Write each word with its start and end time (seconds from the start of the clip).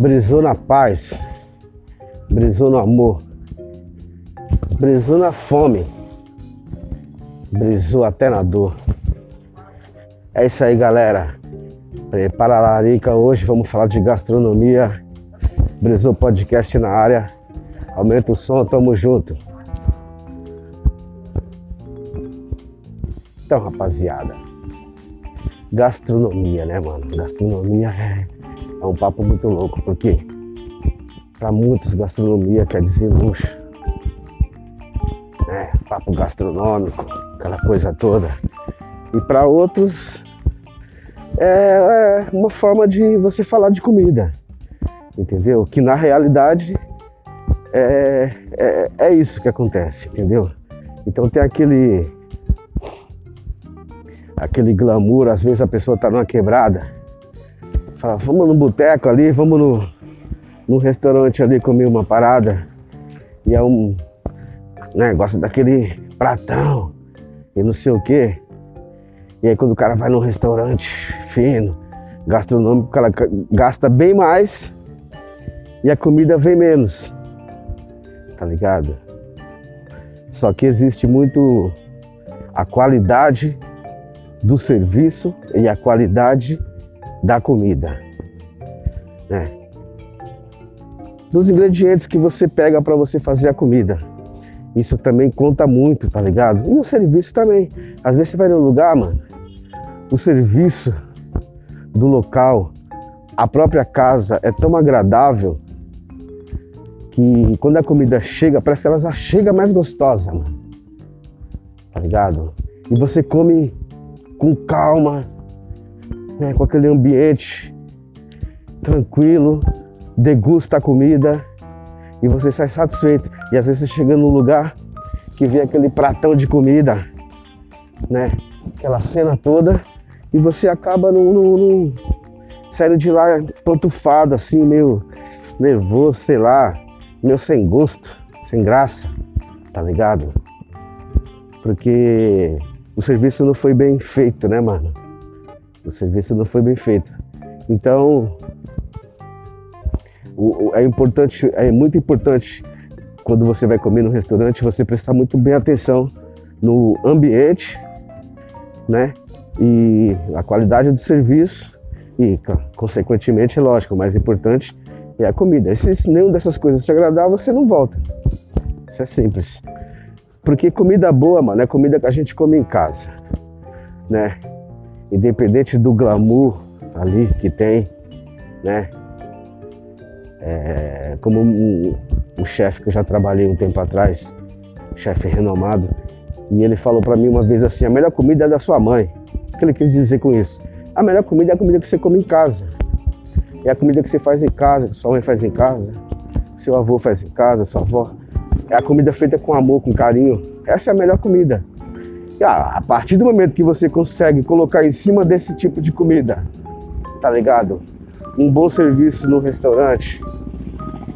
brisou 0.00 0.40
na 0.40 0.54
paz, 0.54 1.20
brisou 2.30 2.70
no 2.70 2.78
amor, 2.78 3.22
brisou 4.80 5.18
na 5.18 5.30
fome, 5.30 5.84
brisou 7.52 8.02
até 8.02 8.30
na 8.30 8.42
dor. 8.42 8.74
É 10.32 10.46
isso 10.46 10.64
aí, 10.64 10.74
galera. 10.74 11.38
Prepara 12.08 12.56
a 12.56 12.60
larica 12.60 13.14
hoje, 13.14 13.44
vamos 13.44 13.68
falar 13.68 13.88
de 13.88 14.00
gastronomia. 14.00 15.04
Brisou 15.82 16.14
Podcast 16.14 16.78
na 16.78 16.88
área. 16.88 17.30
Aumenta 17.94 18.32
o 18.32 18.36
som, 18.36 18.64
tamo 18.64 18.96
junto. 18.96 19.36
Então, 23.44 23.58
rapaziada, 23.58 24.34
gastronomia, 25.70 26.64
né, 26.64 26.80
mano? 26.80 27.06
Gastronomia 27.14 27.90
é, 27.90 28.39
é 28.80 28.86
um 28.86 28.94
papo 28.94 29.24
muito 29.24 29.48
louco, 29.48 29.82
porque 29.82 30.18
para 31.38 31.52
muitos 31.52 31.94
gastronomia 31.94 32.66
quer 32.66 32.82
dizer 32.82 33.08
luxo, 33.08 33.58
né? 35.46 35.72
Papo 35.88 36.12
gastronômico, 36.12 37.06
aquela 37.34 37.58
coisa 37.60 37.92
toda. 37.92 38.30
E 39.14 39.20
para 39.22 39.46
outros 39.46 40.24
é, 41.38 42.26
é 42.28 42.36
uma 42.36 42.50
forma 42.50 42.86
de 42.86 43.16
você 43.16 43.42
falar 43.42 43.70
de 43.70 43.80
comida, 43.80 44.32
entendeu? 45.16 45.64
Que 45.64 45.80
na 45.80 45.94
realidade 45.94 46.78
é, 47.72 48.30
é, 48.52 48.90
é 48.98 49.14
isso 49.14 49.40
que 49.40 49.48
acontece, 49.48 50.08
entendeu? 50.08 50.50
Então 51.06 51.28
tem 51.28 51.42
aquele 51.42 52.10
aquele 54.36 54.72
glamour, 54.72 55.28
às 55.28 55.42
vezes 55.42 55.60
a 55.60 55.66
pessoa 55.66 55.98
tá 55.98 56.08
numa 56.08 56.24
quebrada, 56.24 56.99
fala, 58.00 58.16
vamos 58.16 58.48
no 58.48 58.54
boteco 58.54 59.10
ali, 59.10 59.30
vamos 59.30 59.58
no, 59.58 59.88
no 60.66 60.78
restaurante 60.78 61.42
ali 61.42 61.60
comer 61.60 61.86
uma 61.86 62.02
parada, 62.02 62.66
e 63.46 63.54
é 63.54 63.62
um 63.62 63.94
negócio 64.94 65.36
né, 65.36 65.42
daquele 65.42 66.00
pratão 66.18 66.92
e 67.54 67.62
não 67.62 67.72
sei 67.72 67.92
o 67.92 68.00
que. 68.00 68.36
E 69.42 69.48
aí 69.48 69.56
quando 69.56 69.72
o 69.72 69.76
cara 69.76 69.94
vai 69.94 70.08
num 70.08 70.18
restaurante 70.18 70.88
fino, 71.28 71.76
gastronômico, 72.26 72.88
cara 72.88 73.12
gasta 73.52 73.88
bem 73.88 74.14
mais 74.14 74.74
e 75.84 75.90
a 75.90 75.96
comida 75.96 76.38
vem 76.38 76.56
menos. 76.56 77.14
Tá 78.38 78.46
ligado? 78.46 78.96
Só 80.30 80.52
que 80.54 80.64
existe 80.64 81.06
muito 81.06 81.70
a 82.54 82.64
qualidade 82.64 83.58
do 84.42 84.56
serviço 84.56 85.34
e 85.54 85.68
a 85.68 85.76
qualidade 85.76 86.58
da 87.22 87.40
comida. 87.40 88.00
Né? 89.28 89.50
Dos 91.30 91.48
ingredientes 91.48 92.06
que 92.06 92.18
você 92.18 92.48
pega 92.48 92.82
para 92.82 92.96
você 92.96 93.20
fazer 93.20 93.48
a 93.48 93.54
comida. 93.54 93.98
Isso 94.74 94.96
também 94.96 95.30
conta 95.30 95.66
muito, 95.66 96.10
tá 96.10 96.20
ligado? 96.20 96.68
E 96.68 96.78
o 96.78 96.84
serviço 96.84 97.34
também. 97.34 97.70
Às 98.02 98.16
vezes 98.16 98.30
você 98.30 98.36
vai 98.36 98.48
no 98.48 98.58
lugar, 98.58 98.94
mano, 98.94 99.20
o 100.10 100.16
serviço 100.16 100.92
do 101.92 102.06
local, 102.06 102.72
a 103.36 103.46
própria 103.46 103.84
casa 103.84 104.38
é 104.42 104.52
tão 104.52 104.76
agradável 104.76 105.60
que 107.10 107.56
quando 107.58 107.76
a 107.76 107.82
comida 107.82 108.20
chega, 108.20 108.60
parece 108.60 108.82
que 108.82 108.88
ela 108.88 108.98
já 108.98 109.12
chega 109.12 109.52
mais 109.52 109.72
gostosa, 109.72 110.32
mano. 110.32 110.58
Tá 111.92 112.00
ligado? 112.00 112.52
E 112.90 112.98
você 112.98 113.22
come 113.22 113.74
com 114.38 114.54
calma, 114.54 115.26
né, 116.40 116.54
com 116.54 116.64
aquele 116.64 116.88
ambiente 116.88 117.74
tranquilo, 118.82 119.60
degusta 120.16 120.78
a 120.78 120.80
comida 120.80 121.44
e 122.22 122.28
você 122.28 122.50
sai 122.50 122.68
satisfeito. 122.68 123.30
E 123.52 123.58
às 123.58 123.66
vezes 123.66 123.80
você 123.80 123.86
chega 123.86 124.16
num 124.16 124.30
lugar 124.30 124.74
que 125.36 125.46
vê 125.46 125.60
aquele 125.60 125.90
pratão 125.90 126.34
de 126.34 126.46
comida, 126.46 127.06
né? 128.08 128.28
Aquela 128.76 129.00
cena 129.00 129.36
toda, 129.36 129.80
e 130.32 130.38
você 130.38 130.68
acaba 130.68 131.12
no, 131.12 131.32
no, 131.32 131.56
no 131.56 131.92
saindo 132.70 132.96
de 132.96 133.10
lá 133.10 133.26
pantufado, 133.64 134.34
assim, 134.34 134.64
meio 134.64 135.02
nervoso, 135.58 136.18
sei 136.20 136.38
lá, 136.38 136.74
meio 137.22 137.38
sem 137.38 137.66
gosto, 137.66 138.16
sem 138.42 138.62
graça, 138.62 139.08
tá 139.72 139.82
ligado? 139.82 140.32
Porque 141.62 142.58
o 142.96 143.02
serviço 143.02 143.44
não 143.44 143.54
foi 143.54 143.74
bem 143.74 143.98
feito, 143.98 144.48
né, 144.48 144.60
mano? 144.60 144.92
O 145.84 145.90
serviço 145.90 146.34
não 146.34 146.44
foi 146.44 146.62
bem 146.62 146.76
feito. 146.76 147.12
Então, 147.68 148.36
o, 150.36 150.72
é 150.74 150.82
importante, 150.82 151.50
é 151.54 151.70
muito 151.70 151.96
importante 151.96 152.62
quando 153.24 153.46
você 153.46 153.66
vai 153.66 153.78
comer 153.78 154.02
no 154.02 154.10
restaurante, 154.10 154.64
você 154.64 154.84
prestar 154.84 155.12
muito 155.12 155.38
bem 155.38 155.54
atenção 155.54 156.10
no 156.60 156.96
ambiente, 157.04 157.78
né? 158.88 159.14
E 159.60 160.16
a 160.34 160.42
qualidade 160.42 160.90
do 160.90 160.98
serviço 160.98 161.78
e, 162.18 162.38
consequentemente, 162.76 163.58
é 163.58 163.62
lógico, 163.62 163.94
o 163.94 163.98
mais 163.98 164.14
importante 164.14 164.76
é 165.18 165.26
a 165.26 165.32
comida. 165.32 165.70
E 165.70 165.76
se 165.76 166.10
nenhuma 166.10 166.32
dessas 166.32 166.58
coisas 166.58 166.84
te 166.84 166.92
agradar, 166.92 167.28
você 167.28 167.52
não 167.52 167.66
volta. 167.66 167.98
Isso 168.88 169.02
é 169.02 169.06
simples. 169.06 169.62
Porque 170.42 170.70
comida 170.70 171.12
boa, 171.12 171.42
mano, 171.42 171.60
é 171.62 171.66
comida 171.66 172.00
que 172.00 172.06
a 172.06 172.10
gente 172.10 172.34
come 172.34 172.58
em 172.58 172.64
casa, 172.64 173.10
né? 174.08 174.36
Independente 175.10 175.76
do 175.76 175.92
glamour 175.92 176.60
ali 176.94 177.26
que 177.40 177.50
tem, 177.50 177.88
né? 178.62 178.88
É, 180.40 181.16
como 181.20 181.40
um, 181.40 181.94
um 182.38 182.44
chefe 182.44 182.82
que 182.82 182.88
eu 182.88 182.92
já 182.92 183.04
trabalhei 183.04 183.46
um 183.46 183.56
tempo 183.56 183.78
atrás, 183.78 184.34
chefe 184.94 185.28
renomado, 185.28 185.88
e 186.50 186.64
ele 186.64 186.76
falou 186.76 187.00
para 187.00 187.16
mim 187.16 187.28
uma 187.28 187.42
vez 187.42 187.62
assim: 187.62 187.84
a 187.84 187.90
melhor 187.90 188.10
comida 188.10 188.44
é 188.44 188.48
da 188.48 188.58
sua 188.58 188.80
mãe. 188.80 189.10
O 189.52 189.58
que 189.58 189.64
ele 189.64 189.72
quis 189.72 189.92
dizer 189.92 190.18
com 190.18 190.32
isso? 190.32 190.60
A 190.94 191.02
melhor 191.02 191.22
comida 191.22 191.52
é 191.52 191.54
a 191.54 191.58
comida 191.58 191.78
que 191.78 191.86
você 191.86 191.98
come 191.98 192.18
em 192.18 192.22
casa. 192.22 192.66
É 193.64 193.70
a 193.70 193.76
comida 193.76 194.02
que 194.02 194.08
você 194.08 194.18
faz 194.18 194.42
em 194.42 194.48
casa, 194.48 194.88
que 194.88 194.96
sua 194.96 195.12
mãe 195.12 195.20
faz 195.20 195.44
em 195.44 195.50
casa, 195.50 195.92
seu 196.56 196.76
avô 196.76 196.98
faz 196.98 197.22
em 197.22 197.28
casa, 197.28 197.64
sua 197.64 197.82
avó. 197.82 198.12
É 198.70 198.76
a 198.76 198.82
comida 198.82 199.12
feita 199.12 199.38
com 199.38 199.52
amor, 199.52 199.82
com 199.82 199.92
carinho. 199.92 200.42
Essa 200.66 200.90
é 200.90 200.94
a 200.94 200.96
melhor 200.96 201.18
comida. 201.18 201.62
E 202.40 202.44
a 202.44 202.82
partir 202.86 203.18
do 203.18 203.26
momento 203.26 203.52
que 203.52 203.62
você 203.62 203.86
consegue 203.86 204.42
colocar 204.42 204.82
em 204.82 204.92
cima 204.92 205.26
desse 205.26 205.54
tipo 205.54 205.78
de 205.78 205.92
comida, 205.92 206.42
tá 207.20 207.28
ligado? 207.30 207.82
Um 208.38 208.50
bom 208.50 208.66
serviço 208.66 209.28
no 209.28 209.40
restaurante, 209.40 210.18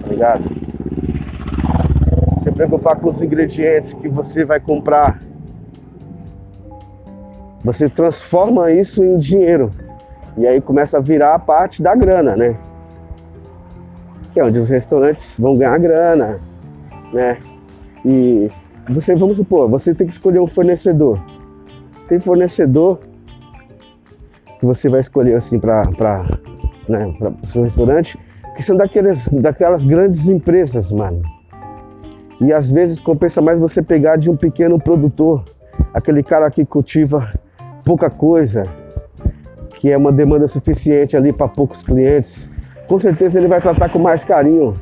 tá 0.03 0.07
ligado? 0.07 0.45
Se 2.37 2.53
preocupar 2.53 2.97
com 2.97 3.09
os 3.09 3.23
ingredientes 3.23 3.95
que 3.95 4.07
você 4.07 4.45
vai 4.45 4.61
comprar. 4.61 5.23
Você 7.65 7.89
transforma 7.89 8.71
isso 8.71 9.03
em 9.03 9.17
dinheiro. 9.17 9.71
E 10.37 10.47
aí 10.47 10.61
começa 10.61 10.99
a 10.99 11.01
virar 11.01 11.35
a 11.37 11.39
parte 11.39 11.83
da 11.83 11.95
grana, 11.95 12.37
né? 12.37 12.55
Que 14.35 14.41
é 14.41 14.45
onde 14.45 14.59
os 14.59 14.69
restaurantes 14.69 15.39
vão 15.39 15.57
ganhar 15.57 15.79
grana, 15.79 16.39
né? 17.15 17.39
E 18.05 18.51
você, 18.89 19.15
vamos 19.15 19.39
supor, 19.39 19.69
você 19.69 19.95
tem 19.95 20.07
que 20.07 20.13
escolher 20.13 20.41
um 20.41 20.47
fornecedor. 20.47 21.19
Tem 22.09 22.21
fornecedor 22.21 23.01
que 24.59 24.67
você 24.67 24.89
vai 24.89 25.01
escolher 25.01 25.35
assim 25.35 25.59
para 25.59 25.85
né, 26.89 27.15
o 27.43 27.47
seu 27.47 27.63
restaurante, 27.63 28.19
que 28.57 28.63
são 28.63 28.77
daquelas, 28.77 29.27
daquelas 29.29 29.85
grandes 29.85 30.29
empresas, 30.29 30.93
mano. 30.93 31.23
E 32.41 32.53
às 32.53 32.71
vezes 32.71 33.01
compensa 33.01 33.41
mais 33.41 33.59
você 33.59 33.83
pegar 33.83 34.17
de 34.17 34.31
um 34.31 34.37
pequeno 34.37 34.79
produtor, 34.79 35.45
aquele 35.93 36.23
cara 36.23 36.51
que 36.51 36.65
cultiva 36.65 37.33
pouca 37.85 38.11
coisa, 38.11 38.67
que 39.77 39.91
é 39.91 39.97
uma 39.97 40.13
demanda 40.13 40.47
suficiente 40.47 41.17
ali 41.17 41.33
para 41.33 41.49
poucos 41.49 41.83
clientes. 41.83 42.51
Com 42.87 42.99
certeza 42.99 43.39
ele 43.39 43.49
vai 43.49 43.61
tratar 43.61 43.89
com 43.89 43.99
mais 43.99 44.25
carinho 44.25 44.75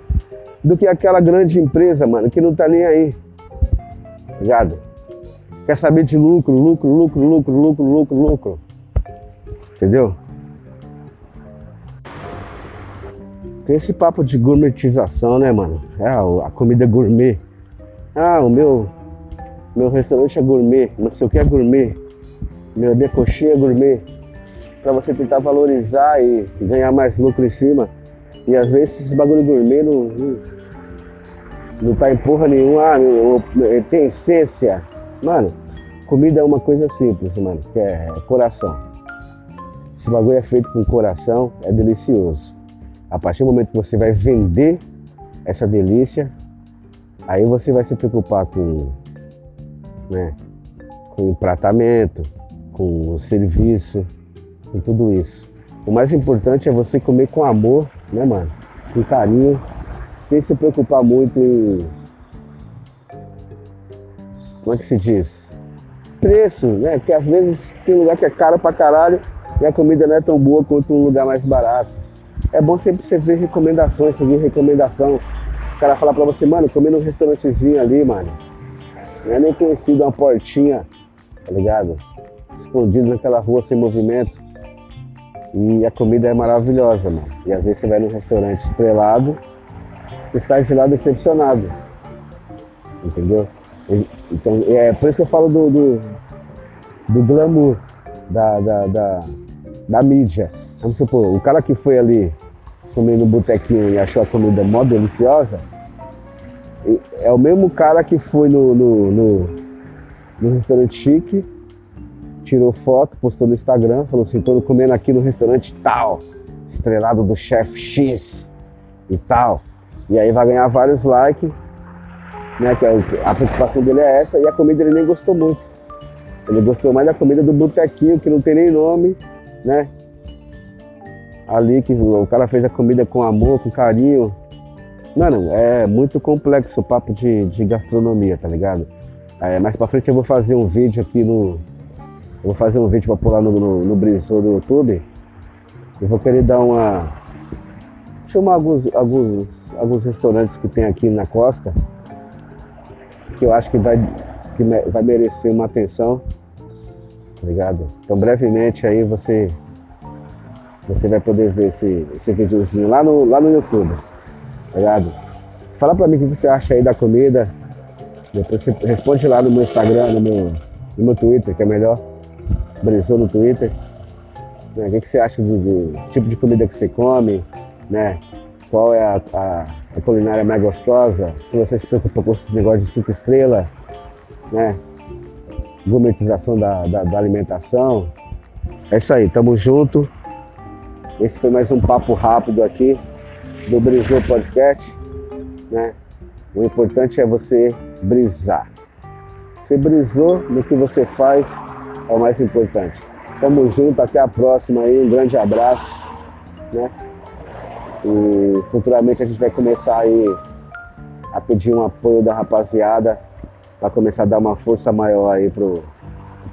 do 0.62 0.76
que 0.76 0.86
aquela 0.86 1.20
grande 1.20 1.60
empresa, 1.60 2.06
mano, 2.06 2.30
que 2.30 2.40
não 2.40 2.54
tá 2.54 2.68
nem 2.68 2.84
aí. 2.84 3.14
Ligado? 4.40 4.78
Quer 5.66 5.76
saber 5.76 6.04
de 6.04 6.16
lucro, 6.16 6.52
lucro, 6.52 6.88
lucro, 6.88 7.20
lucro, 7.20 7.52
lucro, 7.52 7.84
lucro, 7.84 8.16
lucro. 8.16 8.58
Entendeu? 9.76 10.14
Tem 13.64 13.76
esse 13.76 13.92
papo 13.92 14.24
de 14.24 14.36
gourmetização, 14.36 15.38
né, 15.38 15.52
mano? 15.52 15.80
É 15.98 16.08
a 16.08 16.50
comida 16.50 16.84
gourmet. 16.84 17.38
Ah, 18.14 18.40
o 18.40 18.50
meu 18.50 18.88
meu 19.74 19.88
restaurante 19.88 20.38
é 20.38 20.42
gourmet, 20.42 20.92
não 20.98 21.10
sei 21.10 21.26
o 21.26 21.30
que 21.30 21.38
é 21.38 21.44
gourmet. 21.44 21.96
Meu 22.76 22.94
coxinha 23.08 23.52
é 23.52 23.56
gourmet. 23.56 24.00
Pra 24.82 24.92
você 24.92 25.14
tentar 25.14 25.38
valorizar 25.38 26.22
e 26.22 26.46
ganhar 26.60 26.92
mais 26.92 27.16
lucro 27.16 27.44
em 27.44 27.50
cima. 27.50 27.88
E 28.46 28.54
às 28.54 28.70
vezes 28.70 29.00
esse 29.00 29.16
bagulho 29.16 29.42
gourmet 29.42 29.82
não, 29.82 30.10
não, 31.82 31.96
tá 31.96 32.12
em 32.12 32.16
porra 32.16 32.46
nenhuma, 32.46 32.94
ah, 32.94 32.98
tem 33.90 34.04
essência. 34.04 34.80
Mano, 35.20 35.52
comida 36.06 36.40
é 36.40 36.44
uma 36.44 36.60
coisa 36.60 36.86
simples, 36.86 37.36
mano, 37.36 37.60
que 37.72 37.78
é 37.80 38.08
coração. 38.28 38.76
Esse 39.96 40.08
bagulho 40.08 40.38
é 40.38 40.42
feito 40.42 40.72
com 40.72 40.84
coração, 40.84 41.52
é 41.62 41.72
delicioso. 41.72 42.54
A 43.10 43.18
partir 43.18 43.42
do 43.42 43.46
momento 43.46 43.70
que 43.70 43.76
você 43.76 43.96
vai 43.96 44.12
vender 44.12 44.78
essa 45.44 45.66
delícia, 45.66 46.30
aí 47.26 47.44
você 47.44 47.72
vai 47.72 47.82
se 47.82 47.96
preocupar 47.96 48.46
com, 48.46 48.90
né, 50.08 50.34
com 51.10 51.30
o 51.30 51.34
tratamento, 51.34 52.22
com 52.72 53.10
o 53.10 53.18
serviço, 53.18 54.06
com 54.70 54.78
tudo 54.78 55.12
isso. 55.12 55.50
O 55.84 55.90
mais 55.90 56.12
importante 56.12 56.68
é 56.68 56.72
você 56.72 57.00
comer 57.00 57.26
com 57.28 57.44
amor, 57.44 57.90
né, 58.12 58.24
mano? 58.24 58.50
Com 58.94 59.02
carinho, 59.02 59.60
sem 60.22 60.40
se 60.40 60.54
preocupar 60.54 61.02
muito 61.02 61.38
em. 61.38 61.86
Como 64.62 64.74
é 64.74 64.78
que 64.78 64.86
se 64.86 64.96
diz? 64.96 65.54
Preço, 66.20 66.66
né? 66.66 66.98
Porque 66.98 67.12
às 67.12 67.26
vezes 67.26 67.74
tem 67.84 67.96
lugar 67.96 68.16
que 68.16 68.24
é 68.24 68.30
caro 68.30 68.58
pra 68.58 68.72
caralho 68.72 69.20
e 69.60 69.66
a 69.66 69.72
comida 69.72 70.06
não 70.06 70.16
é 70.16 70.20
tão 70.20 70.38
boa 70.38 70.64
quanto 70.64 70.92
um 70.92 71.04
lugar 71.04 71.26
mais 71.26 71.44
barato. 71.44 72.00
É 72.52 72.60
bom 72.60 72.78
sempre 72.78 73.04
você 73.04 73.18
ver 73.18 73.38
recomendações, 73.38 74.16
seguir 74.16 74.36
recomendação. 74.36 75.16
O 75.76 75.80
cara 75.80 75.96
falar 75.96 76.14
pra 76.14 76.24
você, 76.24 76.46
mano, 76.46 76.68
comer 76.68 76.90
num 76.90 77.02
restaurantezinho 77.02 77.80
ali, 77.80 78.04
mano. 78.04 78.30
Não 79.24 79.34
é 79.34 79.40
nem 79.40 79.52
conhecido 79.52 80.02
uma 80.02 80.12
portinha, 80.12 80.86
tá 81.44 81.52
ligado? 81.52 81.96
Escondido 82.56 83.08
naquela 83.08 83.40
rua 83.40 83.62
sem 83.62 83.76
movimento. 83.76 84.40
E 85.54 85.84
a 85.84 85.90
comida 85.90 86.28
é 86.28 86.34
maravilhosa, 86.34 87.10
mano. 87.10 87.28
E 87.44 87.52
às 87.52 87.64
vezes 87.64 87.80
você 87.80 87.88
vai 87.88 87.98
num 87.98 88.08
restaurante 88.08 88.60
estrelado, 88.60 89.36
você 90.32 90.40
sai 90.40 90.64
de 90.64 90.72
lá 90.72 90.86
decepcionado. 90.86 91.70
Entendeu? 93.04 93.46
Então, 94.30 94.64
é 94.66 94.92
por 94.94 95.10
isso 95.10 95.16
que 95.16 95.22
eu 95.22 95.26
falo 95.26 95.48
do, 95.48 95.68
do, 95.68 96.02
do 97.08 97.22
glamour 97.22 97.76
da, 98.30 98.58
da, 98.60 98.86
da, 98.86 99.24
da 99.88 100.02
mídia. 100.02 100.50
Vamos 100.80 100.96
supor, 100.96 101.34
o 101.34 101.40
cara 101.40 101.60
que 101.60 101.74
foi 101.74 101.98
ali 101.98 102.32
comer 102.94 103.18
no 103.18 103.26
botequinho 103.26 103.90
e 103.90 103.98
achou 103.98 104.22
a 104.22 104.26
comida 104.26 104.64
mó 104.64 104.84
deliciosa, 104.84 105.60
é 107.20 107.30
o 107.30 107.38
mesmo 107.38 107.68
cara 107.68 108.02
que 108.02 108.18
foi 108.18 108.48
no, 108.48 108.74
no, 108.74 109.10
no, 109.10 109.50
no 110.40 110.54
restaurante 110.54 110.94
chique 110.94 111.44
tirou 112.42 112.72
foto, 112.72 113.16
postou 113.18 113.46
no 113.46 113.54
Instagram, 113.54 114.04
falou 114.06 114.22
assim, 114.22 114.40
tô 114.40 114.60
comendo 114.60 114.92
aqui 114.92 115.12
no 115.12 115.20
restaurante 115.20 115.74
tal, 115.74 116.20
estrelado 116.66 117.22
do 117.22 117.36
chefe 117.36 117.78
X 117.78 118.50
e 119.08 119.16
tal. 119.16 119.62
E 120.12 120.18
aí 120.18 120.30
vai 120.30 120.46
ganhar 120.46 120.68
vários 120.68 121.04
likes, 121.04 121.50
né? 122.60 122.74
Que 122.74 122.84
é 122.84 123.02
a 123.24 123.34
preocupação 123.34 123.82
dele 123.82 124.00
é 124.00 124.20
essa, 124.20 124.38
e 124.38 124.46
a 124.46 124.52
comida 124.52 124.82
ele 124.82 124.94
nem 124.94 125.06
gostou 125.06 125.34
muito. 125.34 125.66
Ele 126.48 126.60
gostou 126.60 126.92
mais 126.92 127.06
da 127.06 127.14
comida 127.14 127.42
do 127.42 127.52
botequinho, 127.52 128.20
que 128.20 128.28
não 128.28 128.40
tem 128.40 128.54
nem 128.54 128.70
nome, 128.70 129.16
né? 129.64 129.88
Ali 131.48 131.80
que 131.80 131.94
o 131.94 132.26
cara 132.26 132.46
fez 132.46 132.64
a 132.64 132.68
comida 132.68 133.06
com 133.06 133.22
amor, 133.22 133.58
com 133.60 133.70
carinho. 133.70 134.34
Mano, 135.16 135.50
é 135.50 135.86
muito 135.86 136.20
complexo 136.20 136.80
o 136.80 136.84
papo 136.84 137.12
de, 137.12 137.46
de 137.46 137.64
gastronomia, 137.64 138.36
tá 138.36 138.48
ligado? 138.48 138.86
É, 139.40 139.58
mais 139.58 139.76
pra 139.76 139.86
frente 139.86 140.08
eu 140.08 140.14
vou 140.14 140.22
fazer 140.22 140.54
um 140.54 140.66
vídeo 140.66 141.02
aqui 141.02 141.24
no, 141.24 141.58
eu 142.42 142.48
vou 142.48 142.54
fazer 142.54 142.80
um 142.80 142.88
vídeo 142.88 143.06
para 143.06 143.16
pular 143.16 143.40
no, 143.40 143.52
no, 143.52 143.84
no 143.84 143.96
do 143.96 144.52
YouTube. 144.54 145.00
Eu 146.00 146.08
vou 146.08 146.18
querer 146.18 146.42
dar 146.42 146.58
uma. 146.58 147.21
Chamar 148.32 148.54
alguns, 148.54 148.92
alguns, 148.94 149.74
alguns 149.74 150.04
restaurantes 150.04 150.56
que 150.56 150.68
tem 150.68 150.84
aqui 150.84 151.10
na 151.10 151.26
costa. 151.26 151.72
Que 153.38 153.44
eu 153.44 153.52
acho 153.52 153.70
que 153.70 153.78
vai, 153.78 153.98
que 154.56 154.64
vai 154.64 155.02
merecer 155.02 155.52
uma 155.52 155.66
atenção. 155.66 156.20
Tá 157.40 157.46
ligado? 157.46 157.88
Então 158.04 158.16
brevemente 158.16 158.86
aí 158.86 159.02
você. 159.02 159.50
Você 160.88 161.06
vai 161.06 161.20
poder 161.20 161.50
ver 161.52 161.68
esse, 161.68 162.06
esse 162.14 162.32
videozinho 162.32 162.88
lá 162.88 163.04
no, 163.04 163.24
lá 163.24 163.40
no 163.40 163.52
YouTube. 163.52 163.94
Tá 164.72 164.78
ligado? 164.78 165.12
Fala 165.78 165.94
pra 165.94 166.08
mim 166.08 166.16
o 166.16 166.18
que 166.20 166.26
você 166.26 166.48
acha 166.48 166.74
aí 166.74 166.82
da 166.82 166.94
comida. 166.94 167.48
Depois 168.34 168.62
você 168.62 168.72
responde 168.84 169.28
lá 169.28 169.42
no 169.42 169.50
meu 169.50 169.62
Instagram, 169.62 170.12
no 170.12 170.20
meu, 170.20 170.52
no 170.96 171.04
meu 171.04 171.14
Twitter, 171.14 171.54
que 171.54 171.62
é 171.62 171.66
melhor 171.66 172.00
brisou 172.82 173.16
no 173.16 173.28
Twitter. 173.28 173.70
O 174.76 175.00
que 175.00 175.08
você 175.08 175.18
acha 175.18 175.40
do, 175.40 175.58
do, 175.58 176.10
tipo 176.10 176.28
de 176.28 176.36
comida 176.36 176.66
que 176.66 176.74
você 176.74 176.88
come, 176.88 177.42
né? 177.90 178.18
Qual 178.70 178.94
é 178.94 179.02
a, 179.02 179.20
a, 179.34 179.66
a 179.96 180.00
culinária 180.00 180.44
mais 180.44 180.62
gostosa? 180.62 181.34
Se 181.46 181.58
você 181.58 181.78
se 181.78 181.86
preocupa 181.86 182.22
com 182.22 182.32
esses 182.32 182.52
negócios 182.52 182.84
de 182.84 182.90
cinco 182.90 183.10
estrelas, 183.10 183.66
né? 184.50 184.76
Gourmetização 185.86 186.58
da, 186.58 186.86
da, 186.86 187.04
da 187.04 187.18
alimentação. 187.18 188.12
É 188.90 188.98
isso 188.98 189.12
aí, 189.12 189.28
tamo 189.28 189.56
junto. 189.56 190.08
Esse 191.20 191.38
foi 191.38 191.50
mais 191.50 191.70
um 191.70 191.80
papo 191.80 192.14
rápido 192.14 192.62
aqui 192.62 192.98
do 193.68 193.80
Brisou 193.80 194.22
Podcast. 194.22 194.98
Né? 195.70 195.92
O 196.54 196.62
importante 196.64 197.20
é 197.20 197.26
você 197.26 197.74
brisar. 198.02 198.70
Você 199.60 199.76
brisou 199.76 200.38
no 200.50 200.62
que 200.62 200.74
você 200.74 201.06
faz, 201.06 201.56
é 202.08 202.12
o 202.12 202.18
mais 202.18 202.40
importante. 202.40 203.00
Tamo 203.40 203.70
junto, 203.70 204.00
até 204.00 204.18
a 204.18 204.28
próxima 204.28 204.82
aí, 204.82 205.06
um 205.06 205.10
grande 205.10 205.36
abraço, 205.36 206.02
né? 206.72 206.90
E 208.04 208.62
futuramente 208.70 209.22
a 209.22 209.26
gente 209.26 209.38
vai 209.38 209.50
começar 209.50 209.98
aí 209.98 210.24
a 211.32 211.40
pedir 211.40 211.74
um 211.74 211.84
apoio 211.84 212.22
da 212.22 212.34
rapaziada 212.34 213.18
para 213.80 213.90
começar 213.90 214.24
a 214.24 214.26
dar 214.26 214.38
uma 214.38 214.56
força 214.56 214.92
maior 214.92 215.30
aí 215.30 215.50
pro, 215.50 215.82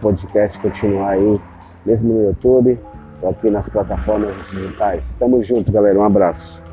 podcast 0.02 0.58
continuar 0.60 1.12
aí, 1.12 1.42
mesmo 1.86 2.14
no 2.14 2.24
YouTube, 2.28 2.80
ou 3.22 3.30
aqui 3.30 3.50
nas 3.50 3.70
plataformas 3.70 4.36
digitais. 4.50 5.16
Tamo 5.16 5.44
junto, 5.44 5.72
galera. 5.72 6.00
Um 6.00 6.04
abraço. 6.04 6.69